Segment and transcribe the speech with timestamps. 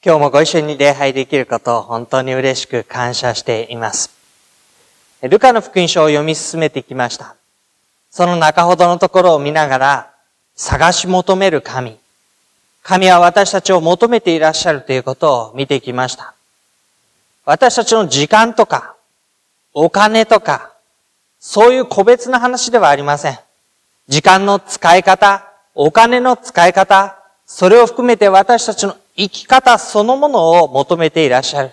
[0.00, 4.10] 今日もご一緒に礼拝できることを本当に嬉しく感謝しています。
[5.22, 7.34] ルカの福音書を読み進めてきました。
[8.08, 10.10] その中ほどのところを見ながら、
[10.54, 11.98] 探し求める神。
[12.84, 16.32] 神は私たちを求めていらっしゃるということを見てきました。
[17.44, 18.94] 私たちの時間とか、
[19.74, 20.74] お金とか、
[21.40, 23.38] そういう個別な話ではありません。
[24.06, 25.44] 時間の使い方、
[25.74, 31.72] お金の使い方、それを含めて私たちの生き方そのものを求めていらっしゃる。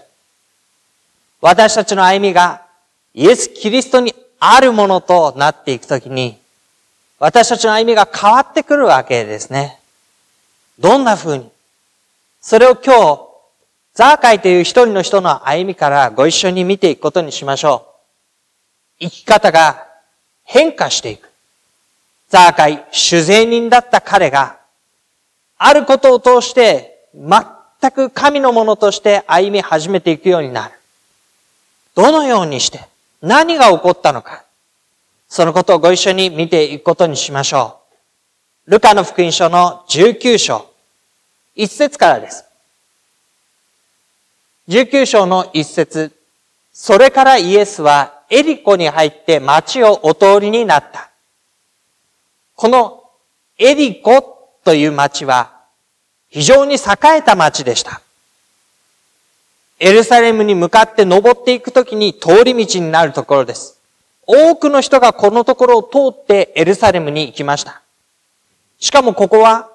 [1.42, 2.64] 私たちの歩みが
[3.14, 6.40] イエス・キリストにあるものとなっていくときに、
[7.20, 9.80] 私たちの歩みが変わってくるわけですね。
[10.80, 11.52] どんな風に？
[12.42, 13.28] それを今日、
[13.94, 17.94] ザーカイという一人の人の歩みからご一緒に見ていくことにしましょ
[19.00, 19.06] う。
[19.06, 19.86] 生き方が
[20.44, 21.30] 変化していく。
[22.28, 24.58] ザーカイ、主税人だった彼が、
[25.60, 30.74] あることを通して全く神のものとして歩み始めていくようになる。
[31.96, 32.82] どのようにして、
[33.22, 34.44] 何が起こったのか。
[35.30, 37.80] そのことをご一緒に見ていくことにしましょ
[38.68, 38.72] う。
[38.72, 40.70] ルカの福音書の19章、
[41.56, 42.46] 1節からです。
[44.68, 46.12] 19章の1節
[46.74, 51.12] それからイエスはエリコに入って町をお通りになった。
[52.56, 53.04] この
[53.58, 55.55] エリコという町は
[56.30, 56.78] 非常に栄
[57.18, 58.02] えた町でした。
[59.80, 63.80] エルサレムに向かって登っていくときに通り道になるところです。
[64.26, 67.82] 多くの人がこのところを通ってエルサレムに行きました。
[68.80, 69.70] しかもここは、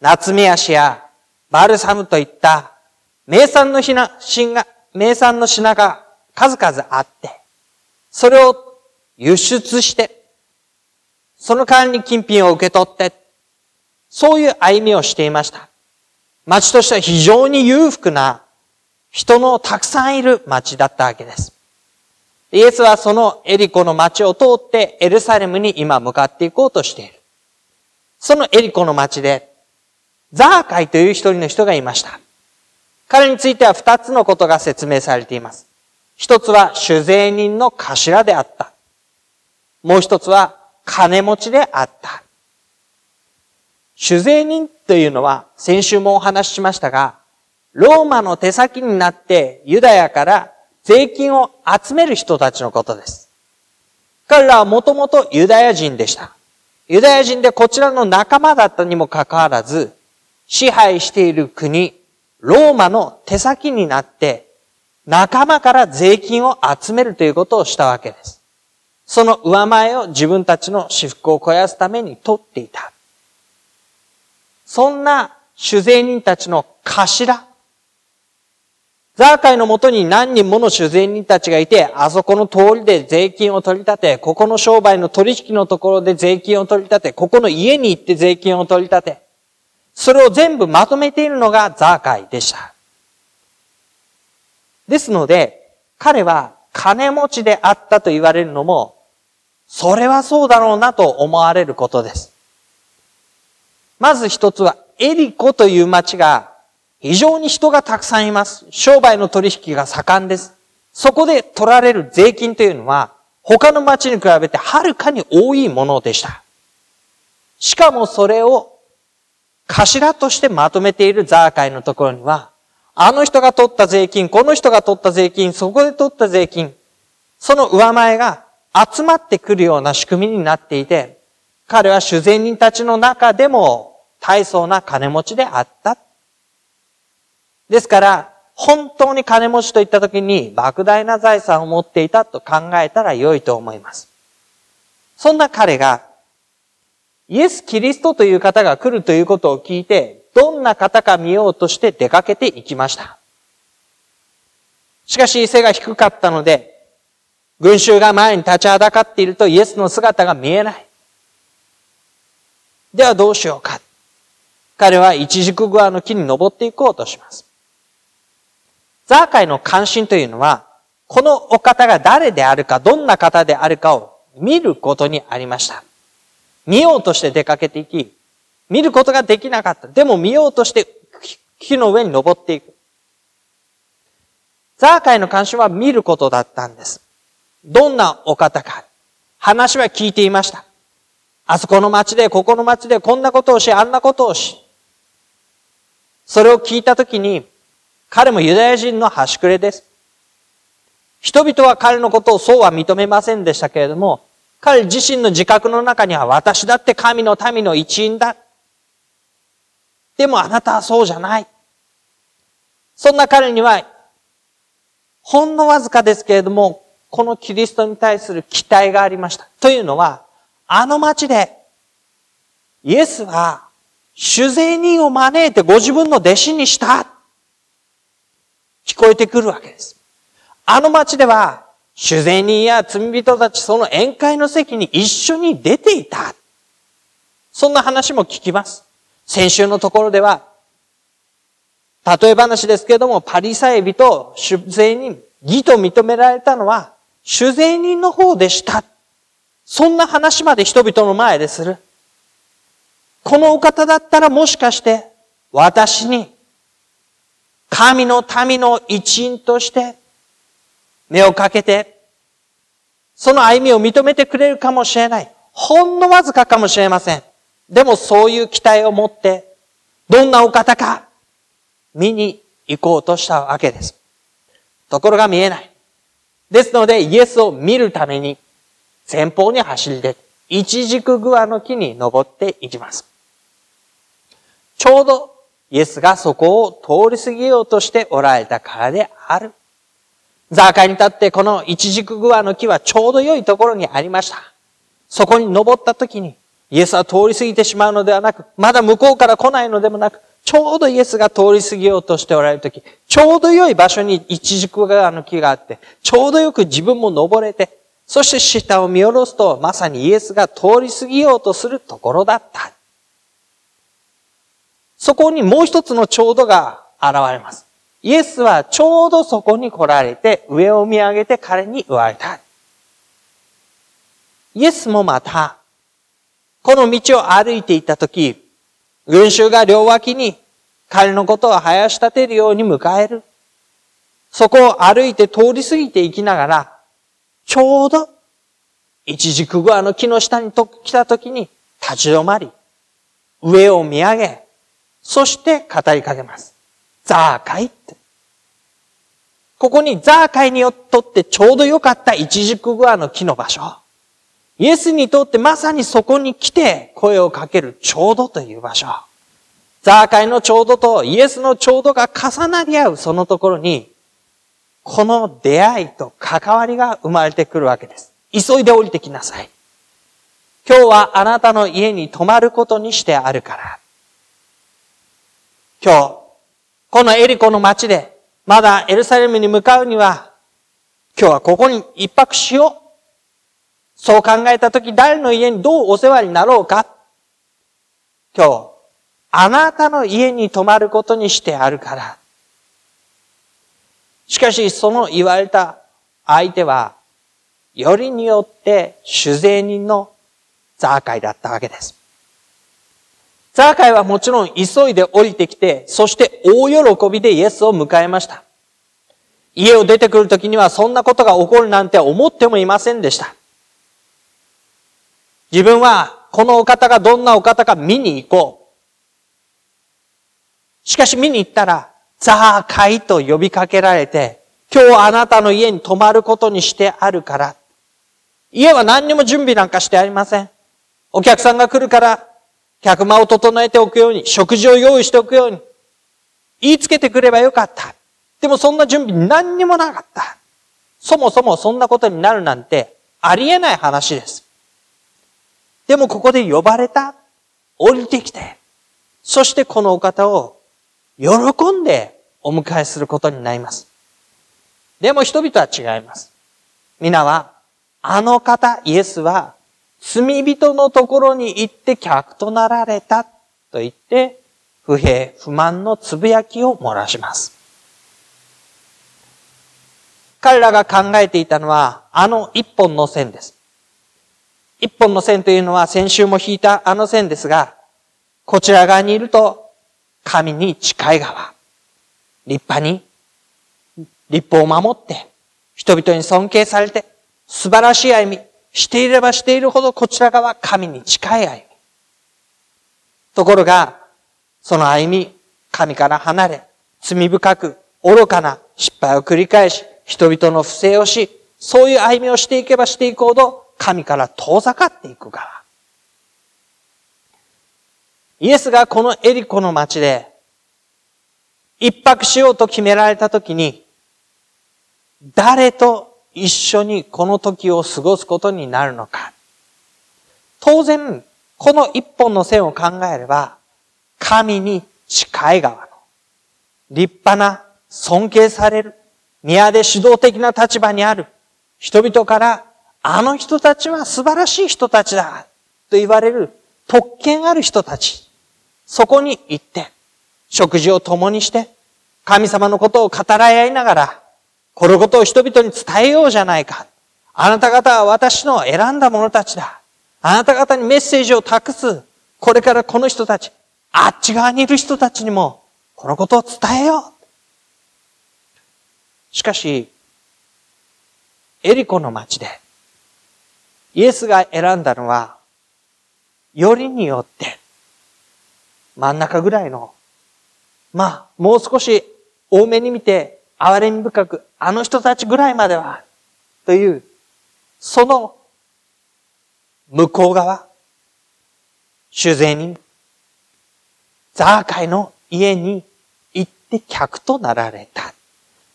[0.00, 1.04] 夏目足や
[1.50, 2.72] バルサムといった
[3.26, 4.08] 名産の品、
[4.52, 6.04] が、名産の品が
[6.34, 7.40] 数々あって、
[8.10, 8.56] それを
[9.16, 10.24] 輸出して、
[11.36, 13.12] その代わりに金品を受け取って、
[14.08, 15.68] そういう歩みをしていました。
[16.46, 18.42] 町としては非常に裕福な
[19.10, 21.52] 人のたくさんいる町だったわけです。
[22.50, 27.14] イエスはそのエリコの町を通ってエルサレムに今向かっていこうとしている。
[28.18, 29.50] そのエリコの町で、
[30.32, 32.20] ザーカイという一人の人がいました。
[33.08, 35.66] 彼については二つのことが説明されています。
[36.14, 38.72] 一つは主税人の頭であった。
[39.82, 42.22] もう一つは金持ちであった。
[43.94, 47.14] 主税人というのは先週もお話ししましたが、
[47.72, 51.50] ローマの手先になってユダヤから税金を
[51.82, 53.30] 集める人たちのことです。
[54.28, 56.34] 彼らはもともとユダヤ人でした。
[56.88, 59.94] ユダヤ人でこちらの仲間だったにもかかわらず、
[60.46, 61.94] 支配している国、
[62.40, 64.46] ローマの手先になって、
[65.06, 68.42] 仲間から税金を集めるということをしたわけです。
[69.06, 72.91] その上前を自分たちの私服を肥やすために取っていた。
[74.72, 77.44] そんな主税人たちの頭、
[79.14, 89.20] ザーカイのもとに何人もの主税人たちがいて、あそこの通りで税金を取り立て、ここの商売の取引のところで税金を取り立て、ここの家に行って税金を取り立て、
[89.92, 92.72] それを全部まとめているのがザーカイでした。
[94.88, 98.96] ですので、彼は金持ちであったと言われるのも、
[99.66, 102.31] それはそうだろうなと思われることです。
[104.02, 106.50] まず一つは、エリコという町が
[106.98, 108.66] 非常に人がたくさんいます。
[108.70, 110.54] 商売の取引が盛んです。
[110.92, 113.12] そこで取られる税金というのは、
[113.42, 116.42] 他の町に比べてはるかに多いものでした。
[117.60, 118.76] しかもそれを
[119.68, 122.50] 頭としてまとめているザーカイのところには、
[122.96, 126.74] あの人が取った税金、この人が取った税金、そこで取った税金、
[127.38, 131.18] その上前が集まってくるような仕組みになっていて、
[131.68, 133.91] 彼は主税人たちの中でも
[134.22, 135.98] 大層な金持ちであった。
[137.68, 144.08] ですから、本当に金持ちといったときに莫大な財産を持っていたと考えたら良いと思います。
[145.16, 146.02] そんな彼が、
[147.28, 153.18] イエス・キリストという方が来るということを聞いて、どんな方か見ようとして出かけていきました。
[155.06, 156.72] しかし背が低かったので、
[157.58, 160.86] 群衆が前に立ちはだかっているとイエスの姿が見えない。
[162.94, 163.80] ではどうしようか。
[164.82, 167.46] 彼は一軸グアの木に登っていこうとします。
[169.06, 170.66] ザーカイの関心というのは、
[171.06, 175.84] このお方が誰であるか、どんな方であるかを見ることにありました。
[176.66, 178.12] 見ようとして出かけていき、
[178.68, 179.86] 見ることができなかった。
[179.86, 180.88] でも見ようとして
[181.60, 182.74] 木の上に登っていく。
[184.78, 187.00] ザーカイの関心は見ることだったんです。
[187.64, 188.84] どんなお方か。
[189.38, 190.64] 話は聞いていました。
[191.46, 194.61] あそこの町で、ここの町でこんなことをし、あんなことをし。
[196.24, 197.46] それを聞いたときに、
[198.08, 199.84] 彼もユダヤ人の端くれです。
[201.20, 204.26] 人々は彼のことをそうは認めませんでしたけれども、
[204.60, 208.36] 彼自身の自覚の中には私だって神の民の一員だ。
[210.16, 211.46] でもあなたはそうじゃない。
[212.94, 213.86] そんな彼には、
[215.22, 219.48] ほんのわずかですけれども、このキリストに対する期待がありました。
[219.60, 220.24] というのは、
[220.66, 221.56] あの町で、
[222.84, 223.68] イエスは、
[224.14, 227.06] 主税人を招いてご自分の弟子にした。
[228.86, 230.00] 聞こえてくるわけです。
[230.66, 236.34] あの町では、主税人や罪人たちその宴会の席に一緒に出ていた。
[237.52, 238.84] そんな話も聞きます。
[239.26, 240.42] 先週のところでは、
[242.04, 246.92] 例え話ですけれども、パリサイ人、主税人、義と認められたのは、
[247.22, 248.82] 主税人の方でした。
[249.64, 251.76] そんな話まで人々の前でする。
[253.24, 255.04] このお方だったらもしかして、
[255.52, 256.34] 私に、
[257.68, 259.94] 神の民の一員として、
[261.08, 262.00] 目をかけて、
[263.14, 265.30] その歩みを認めてくれるかもしれない。
[265.52, 267.22] ほんのわずかかもしれません。
[267.68, 269.44] でもそういう期待を持って、
[270.08, 271.06] どんなお方か、
[271.94, 273.94] 見に行こうとしたわけです。
[274.88, 275.70] ところが見えない。
[276.50, 278.36] ですので、イエスを見るために、
[279.10, 283.11] 前方に走り出て、一軸グアの木に登っていきます。
[284.82, 285.32] ちょうど、
[285.70, 289.52] イエスがそこを通り過ぎようとしておられたからである。
[290.50, 294.38] ザーカイに立ってこの一軸グアの木はちょうど良いところにありました。
[295.08, 296.34] そこに登った時に、
[296.68, 307.70] イエスは通り過ぎてしまうのではなく、まだ向こうから来ないのでもなく、ちょうどイエスが通り過ぎようとしておられる時、ちょうど良い場所に一軸グアの木があって、ちょうどよく自分も登れて、
[308.08, 312.72] そして下を見下ろすと、まさにイエスが通り過ぎようとするところだった。
[315.02, 317.66] そこにもう一つのちょうどが現れます。
[318.02, 322.38] イエスはちょうどそこに来られて、上を見上げて彼に言われた。
[324.54, 325.56] イエスもまた、
[326.62, 328.36] この道を歩いていたとき、
[329.08, 330.38] 群衆が両脇に
[330.88, 333.24] 彼のことを生やし立てるように迎える。
[334.30, 336.78] そこを歩いて通り過ぎていきながら、
[337.44, 338.08] ちょうど、
[339.04, 341.48] 一軸グアの木の下に来たときに
[341.80, 342.52] 立ち止まり、
[343.42, 344.41] 上を見上げ、
[345.02, 346.54] そして語りかけます。
[347.04, 347.96] ザーカイって。
[349.58, 353.76] ここにザーカイによっとってちょうど良かった一軸グアの木の場所。
[354.58, 358.86] イエスにとってまさにそこに来て声をかけるちょうどという場所。
[359.82, 363.90] ザーカイのちょうどとイエスのちょうどが重なり合うそのところに、
[364.84, 368.12] この出会いと関わりが生まれてくるわけです。
[368.32, 369.50] 急いで降りてきなさい。
[370.68, 373.78] 今日はあなたの家に泊まることにしてあるから。
[375.84, 376.18] 今日、
[376.90, 380.32] このエリコの町で、まだエルサレムに向かうには、
[381.18, 382.82] 今日はここに一泊しよう。
[383.96, 386.86] そう考えたとき、誰の家にどうお世話になろうか。
[388.36, 388.70] 今日、
[389.32, 392.16] あなたの家に泊まることにしてあるから。
[394.28, 395.78] しかし、その言われた
[396.24, 396.94] 相手は、
[397.74, 400.12] よりによって主税人の
[400.78, 402.01] ザーカイだったわけです。
[403.52, 408.44] ザーカイはもちろん急いで降りてきて、そして大喜びでイエスを迎えました。
[409.54, 413.34] 家を出てくるときにはそんなことが起こるなんて思ってもいませんでした。
[415.50, 418.70] 自分はこのお方がどんなお方か見に行こ
[420.84, 420.88] う。
[420.88, 424.40] しかし見に行ったら、ザーカイと呼びかけられて、
[424.72, 427.56] 今日あなたの家に泊まることにしてあるから。
[428.50, 430.48] 家は何にも準備なんかしてありません。
[431.10, 432.26] お客さんが来るから
[432.82, 435.60] 客間を整えておくように、食事を用意しておくように、
[436.60, 437.94] 言いつけてくればよかった。
[438.40, 440.36] でもそんな準備何にもなかった。
[440.98, 444.44] そもそもそんなことになるなんてありえない話です。
[445.86, 447.14] でもここで呼ばれた。
[447.78, 448.56] 降りてきて。
[449.22, 450.56] そしてこのお方を
[451.18, 451.28] 喜
[451.72, 453.88] んでお迎えすることになります。
[455.00, 456.32] でも人々は違います。
[457.00, 457.52] 皆は、
[458.02, 459.54] あの方、イエスは
[460.02, 464.40] 罪人のところに行って客となられたと言って、
[464.82, 467.56] 不平、不満のつぶやきを漏らします。
[470.40, 473.54] 彼らが考えていたのは、あの一本の線です。
[474.80, 477.76] 一本の線というのは先週も引いたあの線ですが、
[478.44, 479.70] こちら側にいると、
[480.24, 481.54] 神に近い側。
[482.48, 483.02] 立派に、
[484.30, 485.28] 立法を守って、
[485.76, 487.04] 人々に尊敬されて、
[487.46, 491.62] 素晴らしい歩み、していればしているほどこちら側、神に近い歩み。
[493.34, 493.98] ところが、
[494.62, 495.34] その歩み、
[495.70, 496.62] 神から離れ、
[497.00, 505.62] 罪深く、愚かな失敗を繰り返し、人々の不正をし、そういう歩みをしていけばしていくほど、神から遠ざかっていく側。
[508.40, 510.26] イエスがこのエリコの町で、
[511.78, 513.84] 一泊しようと決められたときに、
[515.34, 519.32] 誰と一緒にこの時を過ごすことになるのか。
[520.60, 521.24] 当然、
[521.56, 523.56] この一本の線を考えれば、
[524.18, 525.86] 神に近い側の、
[526.90, 528.94] 立派な、尊敬される、
[529.42, 531.26] 宮で指導的な立場にある
[531.78, 532.64] 人々から、
[533.02, 535.46] あの人たちは素晴らしい人たちだ、
[535.90, 536.50] と言われる
[536.86, 538.30] 特権ある人たち。
[538.86, 539.90] そこに行って、
[540.48, 541.68] 食事を共にして、
[542.24, 544.21] 神様のことを語らい合いながら、
[544.74, 546.86] このことを人々に伝えようじゃないか。
[547.34, 549.80] あなた方は私の選んだ者たちだ。
[550.20, 552.02] あなた方にメッセージを託す。
[552.38, 553.52] これからこの人たち、
[553.92, 555.62] あっち側にいる人たちにも、
[555.94, 557.12] このことを伝えよう。
[559.30, 559.88] しかし、
[561.62, 562.48] エリコの町で、
[563.94, 565.36] イエスが選んだのは、
[566.54, 567.58] よりによって、
[568.96, 569.92] 真ん中ぐらいの、
[570.92, 572.04] まあ、もう少し
[572.50, 576.02] 多めに見て、憐れみ深く、あの人たちぐらいまでは、
[576.66, 577.02] という、
[577.78, 578.34] その、
[579.88, 580.66] 向こう側、
[582.10, 582.76] 主税人、
[584.34, 585.84] ザーカイの家に
[586.34, 588.14] 行って客となられた。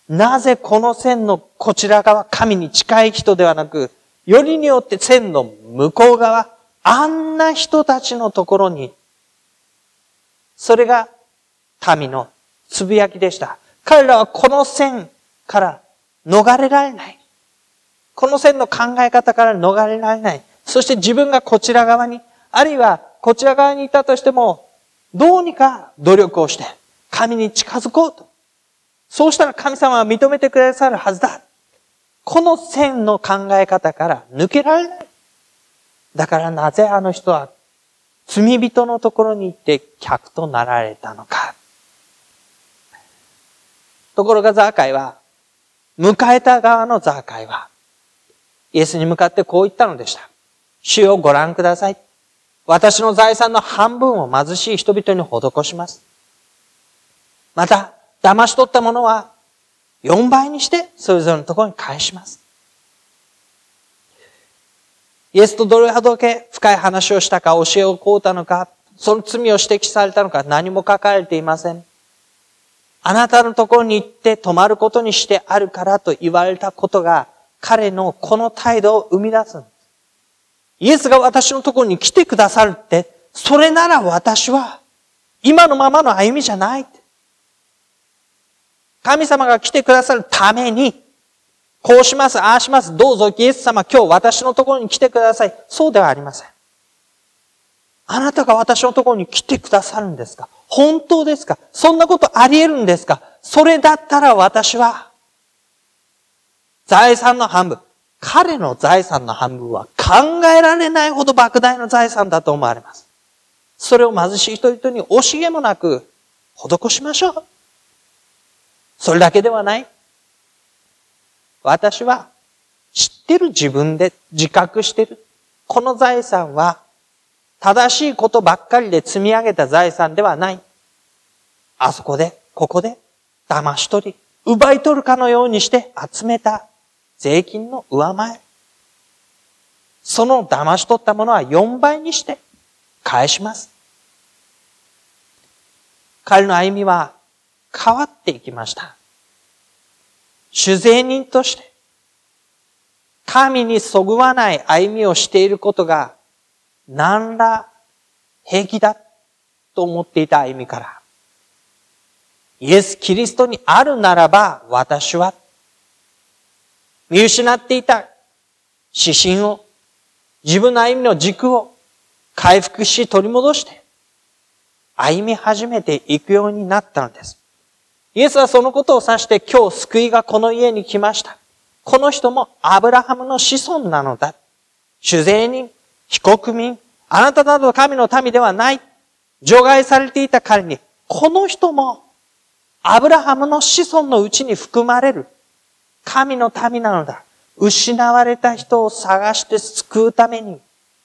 [0.08, 3.92] なぜこの線のこちら側、神に近い人ではなく、
[4.26, 6.50] よりによって線の向こう側、
[6.84, 8.94] あんな人たちのところに
[10.56, 11.10] それが
[11.98, 12.30] 民の
[12.70, 13.58] つぶやきでした。
[13.88, 15.10] 彼らはこの線
[15.46, 15.82] から
[16.28, 17.18] 逃れられない。
[18.16, 20.42] この線の考え方から逃れられない。
[20.66, 22.20] そして自分がこちら側に、
[22.52, 24.68] あるいはこちら側にいたとしても、
[25.14, 26.66] どうにか努力をして、
[27.10, 28.28] 神に近づこうと。
[29.08, 31.40] そうしたら神様は認めてくださるはずだ。
[32.26, 35.08] この線の考え方から抜けられない。
[36.14, 37.52] だからなぜあの人は
[38.26, 41.47] 罪人のところに行って客となられたのか。
[44.18, 45.20] ところがザーカイは、
[46.00, 47.68] 迎えた側のザーカイは、
[48.74, 50.28] イエスに向かってこう言ったのでした。
[50.82, 51.98] 主をご覧ください。
[52.66, 56.02] 私の財産の半分を貧しい人々に施します。
[57.54, 57.94] また、
[58.24, 59.30] 騙し取ったものは
[60.04, 62.40] 4倍にしてそれぞれのところに返します。
[65.32, 71.86] イエスとどれほどけ深い話をしたか、教えを請うたのか、その罪を指摘されたのか何も書かれていません。
[73.10, 77.30] あなたのところに行って泊まることにしてあるからと言われたことが
[77.62, 79.72] 彼のこの態度を生み出すんです。
[80.80, 84.82] イエスが私のところに来てくださるって、それなら私は
[85.42, 86.86] 今のままの歩みじゃない。
[89.04, 90.94] 神様が来てくださるために
[91.82, 92.98] こうします、ああします。
[92.98, 95.54] どうぞイエス様今日私のところに来てください。
[95.70, 96.48] そうではありません。
[98.08, 100.50] あなたが私のところに来てくださるんですか？
[100.68, 101.58] 本当ですか？
[101.72, 103.22] そんなことあり得るんですか？
[103.42, 105.10] それだったら私は、
[106.86, 107.80] 財産の半分、
[108.20, 113.08] 彼の財産の半分は考えられないほど莫大な財産だと思われます。
[113.78, 116.10] それを貧しい人々に惜しげもなく
[116.56, 117.44] 施しましょう。
[118.98, 119.88] それだけではない。
[121.64, 122.28] 私は
[122.94, 125.24] 知ってる自分で自覚してる。
[125.68, 126.80] この財産は
[127.60, 130.60] 正しいことばっかりで積み上げた財産ではない。
[131.80, 132.98] あそこで、ここで
[133.50, 136.66] 騙し取り、奪い取るかのようにして集めた
[137.18, 138.40] 税金の上前。
[140.04, 142.38] その騙し取ったものは4倍にして
[143.04, 143.70] 返します。
[146.24, 147.14] 彼の歩みは
[147.74, 148.96] 変わっていきました。
[150.52, 151.72] 主税人として、
[153.26, 156.17] 神にそぐわない歩みをしていることが、
[156.88, 157.68] 何ら
[158.44, 158.96] 平気だ
[159.76, 161.00] と思っていた歩みから、
[162.60, 165.34] イエス・キリストにあるならば、私は、
[167.10, 168.08] 見失っていた
[168.94, 169.66] 指針を、
[170.44, 171.76] 自分の歩みの軸を
[172.36, 173.84] 回復し取り戻して、
[174.96, 177.38] 歩み始めていくようになったのです。
[178.16, 181.38] イエスはそのことを指して今日救いがこの家に来ました。
[181.84, 184.34] この人もアブラハムの子孫なのだ。
[185.00, 185.70] 主税人、
[186.08, 186.78] 被告民、
[187.10, 188.82] あなたなど神の民ではない。
[189.42, 192.04] 除外されていた彼に、この人も
[192.82, 195.28] アブラハムの子孫のうちに含まれる
[196.04, 197.24] 神の民なのだ。
[197.58, 200.60] 失われた人を探して救うために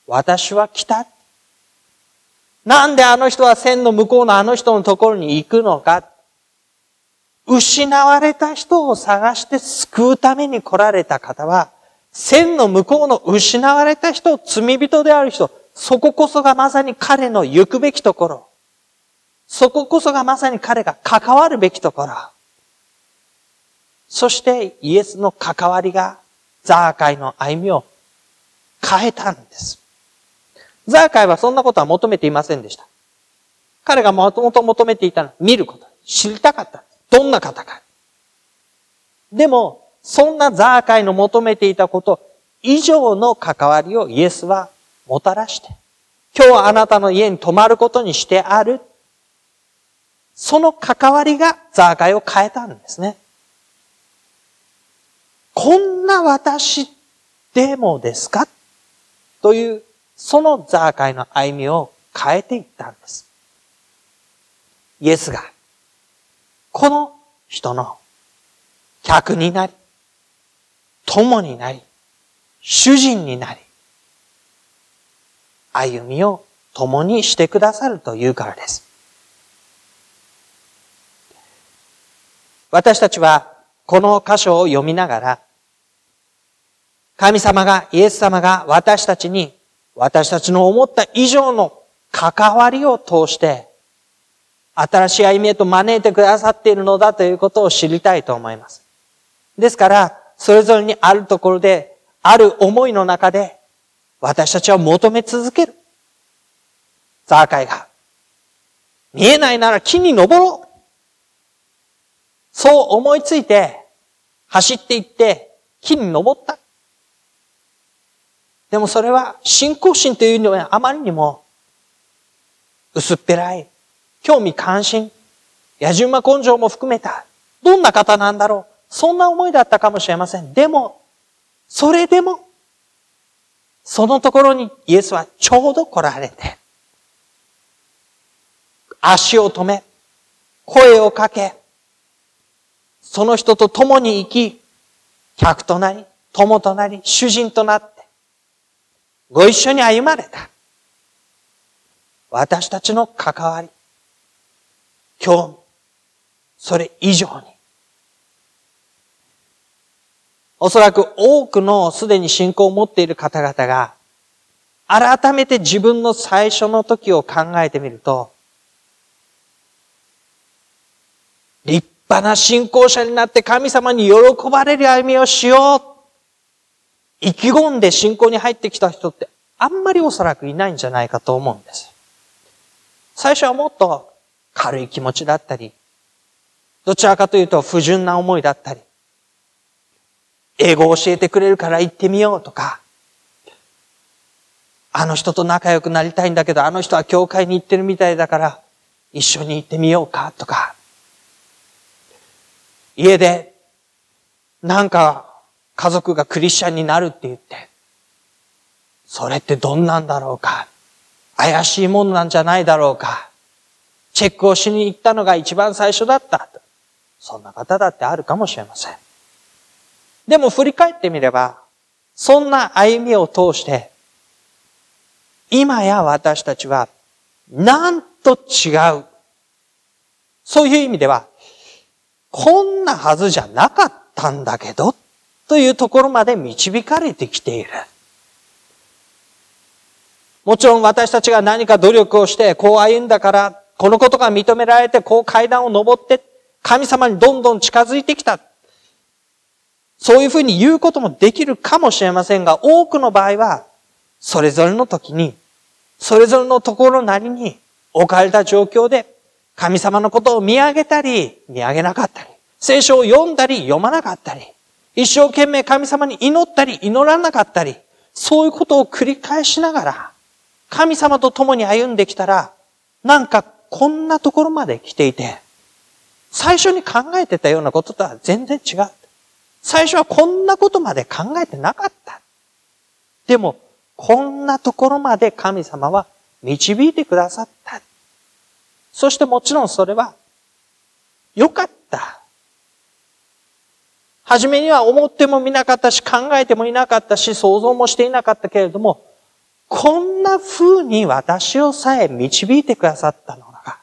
[0.07, 1.07] 私は来た。
[2.65, 6.05] なんであの人は線の向こうのあの人のところに行くのか
[7.47, 11.71] 失われた人を探して救うために来られた方は、
[12.13, 18.49] 線の向こうの失われた人、罪人である人、そここそがまさに彼の行くべきところ。
[19.47, 22.15] そここそがまさに彼が関わるべきところ。
[24.09, 26.19] そしてイエスの関わりが
[26.65, 27.85] ザーカイの歩みを
[28.83, 29.79] 変えたんです。
[30.87, 32.87] ザーカイはそんなことは求めていませんでした。
[33.85, 35.87] 彼がもともと求めていたのは見ること。
[36.05, 36.85] 知りたかった。
[37.11, 37.81] どんな方か。
[39.33, 42.21] でも、そんなザーカイの求めていたこと
[42.63, 44.71] 以上の関わりをイエスは
[45.07, 45.69] もたらして、
[46.37, 48.81] 今日はあなたの家に泊まることにしてある。
[50.35, 53.17] その関わりがザーカイを変えたんですね。
[55.55, 56.89] こんな私
[57.53, 58.49] でもですか？
[59.43, 59.83] という、
[60.17, 63.27] そのザーカイの歩みを変えていったんです。
[65.01, 65.45] イエスが
[66.71, 67.15] この
[67.49, 67.99] 人の
[69.03, 69.73] 客になり、
[71.07, 71.81] 友になり、
[72.61, 73.61] 主人になり、
[75.73, 76.45] 歩みを
[76.75, 78.85] 共にしてくださるというからです。
[82.71, 83.53] 私たちは
[83.87, 85.39] この箇所を読みながら、
[87.17, 89.53] 神様が、イエス様が私たちに、
[89.95, 91.79] 私たちの思った以上の
[92.11, 93.69] 関わりを通して、
[94.75, 98.83] 新しい歩みへと招いてくださっているのだということを知りたいと思います。
[99.59, 103.61] ですから、それぞれにあるところで、ある思いの中で、
[104.21, 105.75] 私たちは求め続ける。
[107.29, 107.87] ザーカイが。
[109.15, 110.69] 見えないなら木に登ろう。
[112.51, 113.87] そう思いついて、
[114.49, 116.59] 走って行って、木に登った。
[118.73, 121.45] でもそれは信仰心というのはあまりにも
[122.95, 123.69] 薄っぺらい
[124.25, 125.13] 興味関心、
[125.81, 127.27] 野じ馬根性も含めた、
[127.63, 128.72] どんな方なんだろう。
[128.93, 130.53] そんな思いだったかもしれません。
[130.53, 131.01] でも、
[131.67, 132.47] それでも、
[133.83, 136.59] そのところにイエスはちょうど来られて、
[139.01, 139.83] 足を止め、
[140.67, 141.55] 声をかけ、
[143.01, 144.61] その人と共に生き、
[145.39, 148.03] 客となり、友となり、主人となって、
[149.31, 150.51] ご一緒に歩まれた。
[152.29, 153.71] 私たちの関わり、
[155.25, 155.57] 今日、
[156.59, 157.52] それ以上に。
[160.65, 163.95] おそらく多くのすでに信仰を持っている方々が、
[164.87, 168.33] 改めて自分の最初の時を考えてみると、
[171.65, 174.13] 立派な信仰者になって神様に喜
[174.53, 175.79] ばれる歩みをしよ
[177.21, 177.27] う。
[177.27, 181.91] 意気込んで信仰に入ってきた人ってあんまりおそらくいないんじゃないかと思うんです。
[183.17, 184.13] 最初はもっと
[184.55, 185.73] 軽い気持ちだったり、
[186.85, 188.81] どちらかというと不純な思いだったり、
[190.59, 192.81] 英語を教えてくれるから行ってみようとか、
[194.93, 198.61] あの人と仲良くなりたいんだけど、あの人は教会に行ってるみたいだから、
[199.13, 200.75] 一緒に行ってみようかとか、
[202.97, 203.55] 家で、
[204.63, 205.27] なんか
[205.77, 207.69] 家族がクリスチャンになるって言って、
[209.07, 210.69] それってどんなんだろうか
[211.37, 213.29] 怪しいもんなんじゃないだろうか
[214.13, 216.49] チェックをしに行ったのが一番最初だった。
[217.19, 218.93] そんな方だってあるかもしれません。
[220.27, 221.59] でも振り返ってみれば、
[222.15, 223.91] そんな歩みを通して、
[225.51, 226.89] 今や私たちは、
[227.51, 229.05] なんと違う。
[230.45, 231.27] そういう意味では、
[232.31, 234.95] こんなはずじゃなかったんだけど、
[235.49, 237.71] というところまで導かれてきている。
[240.45, 246.23] もちろん私たちが何か努力をして、こう歩んだから、このことが認められて、こう階段を登って、
[246.63, 248.41] 神様にどんどん近づいてきた。
[250.03, 253.67] そういうふうに言うこともできるかもしれませんが、多くの場合は、
[254.19, 255.33] それぞれの時に、
[256.01, 257.57] それぞれのところなりに
[257.93, 259.07] 置かれた状況で、
[259.55, 264.41] 神様のことを見上げたり、見上げなかったり、聖書を読んだり、読まなかったり、
[264.97, 267.77] 一生懸命神様に祈ったり、祈らなかったり、
[268.13, 270.11] そういうことを繰り返しながら、
[270.69, 272.51] 神様と共に歩んできたら、
[273.05, 275.39] なんかこんなところまで来ていて、
[276.33, 278.91] 最初に考えてたようなこととは全然違う。
[279.63, 282.21] 最初はこんなことまで考えてなかった。
[283.27, 283.57] でも、
[283.97, 286.07] こんなところまで神様は
[286.43, 287.81] 導いてくださった。
[288.93, 290.15] そしてもちろんそれは
[291.35, 292.21] 良かった。
[294.25, 299.05] 初めには思ってもみなかったし、考えてもいなかったし、想像もしていなかったけれども、
[299.69, 303.79] こんな風に私をさえ導いてくださったのが、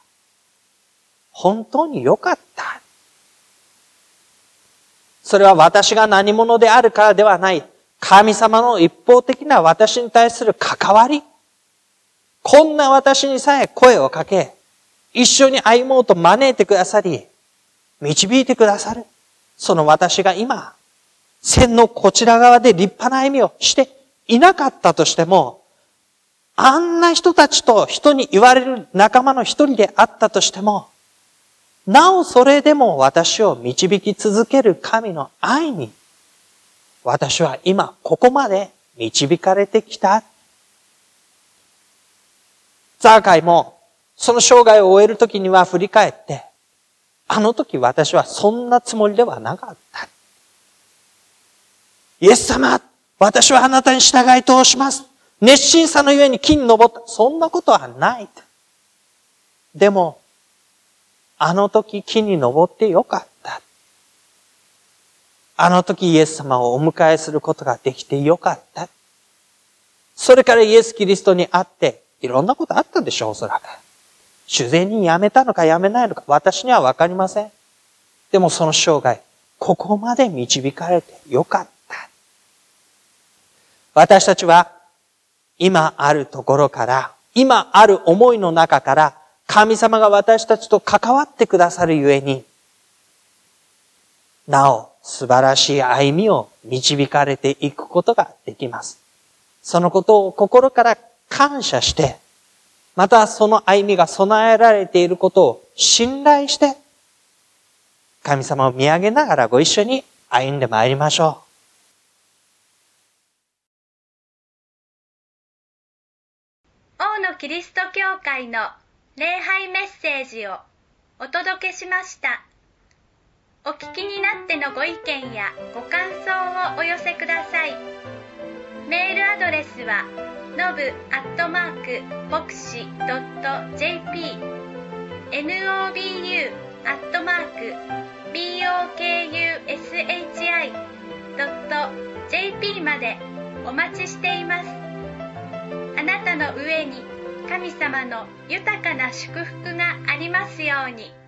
[1.31, 2.78] 本当に良かった。
[5.29, 7.63] それは私が何者であるからではない。
[7.99, 11.21] 神様の一方的な私に対する関わり。
[12.41, 14.55] こんな私にさえ声をかけ、
[15.13, 17.27] 一緒に歩もうと招いてくださり、
[18.01, 19.05] 導いてくださる。
[19.55, 20.73] その私が今、
[21.43, 23.87] 線のこちら側で立派な歩みをして
[24.25, 25.61] いなかったとしても、
[26.55, 30.89] あんな人たちと人に言われる仲間の一人であったとしても、
[31.89, 35.91] なおそれでも私を導き続ける神の愛に、
[37.03, 40.23] 私は今ここまで導かれてきた。
[42.99, 43.79] ザーカイも
[44.15, 46.43] その生涯を終える時には振り返って、
[47.27, 50.07] あの時私はそんなつもりではなかった。
[52.19, 52.79] イエス様、
[53.17, 55.05] 私はあなたに従い通します。
[55.41, 57.01] 熱心さのゆえに木に登った。
[57.07, 58.29] そんなことはない。
[59.73, 60.18] でも、
[61.39, 63.61] あの時木に登ってよかった。
[65.55, 68.89] あの時イエス様をお迎えすることができてよかった。
[70.15, 73.63] それからイエス・キリストに会って、いろんなことあったんでしょう、おそらく。
[74.47, 77.51] 主然にやめたのかやめないのか、私にはわかりません。
[78.31, 79.21] でもその生涯、
[79.57, 82.09] ここまで導かれてよかった。
[83.93, 84.73] 私たちは、
[85.57, 89.18] 今あるところから、今ある思いの中から、
[89.51, 92.45] 神様が私たちと関わってくださるゆえに、
[94.47, 98.99] なお素晴らしい歩みを導かれていくことができます。
[99.63, 102.17] そのことを心から感謝して、
[102.95, 106.77] またその歩みが備えられていることを信頼して、
[108.21, 111.41] 神様を見上げながらご一緒に歩んでまいりましょ
[116.99, 117.03] う。
[117.03, 118.69] 王のキリスト教会の
[119.19, 120.55] 礼拝メッセージを
[121.19, 122.41] お届けしました。
[123.65, 126.31] お聞きになってのご意見やご感想
[126.73, 127.75] をお寄せください。
[128.87, 130.05] メールアドレスは、
[130.55, 132.01] のぶアットマーク
[132.31, 132.87] 牧師
[133.75, 134.37] .jp
[135.31, 136.53] nobu
[136.85, 137.75] アットマーク
[142.31, 143.17] bokushi.jp まで
[143.65, 147.18] お待ちしていますあなたの上に
[147.49, 151.18] 神様の豊かな祝福がありますように。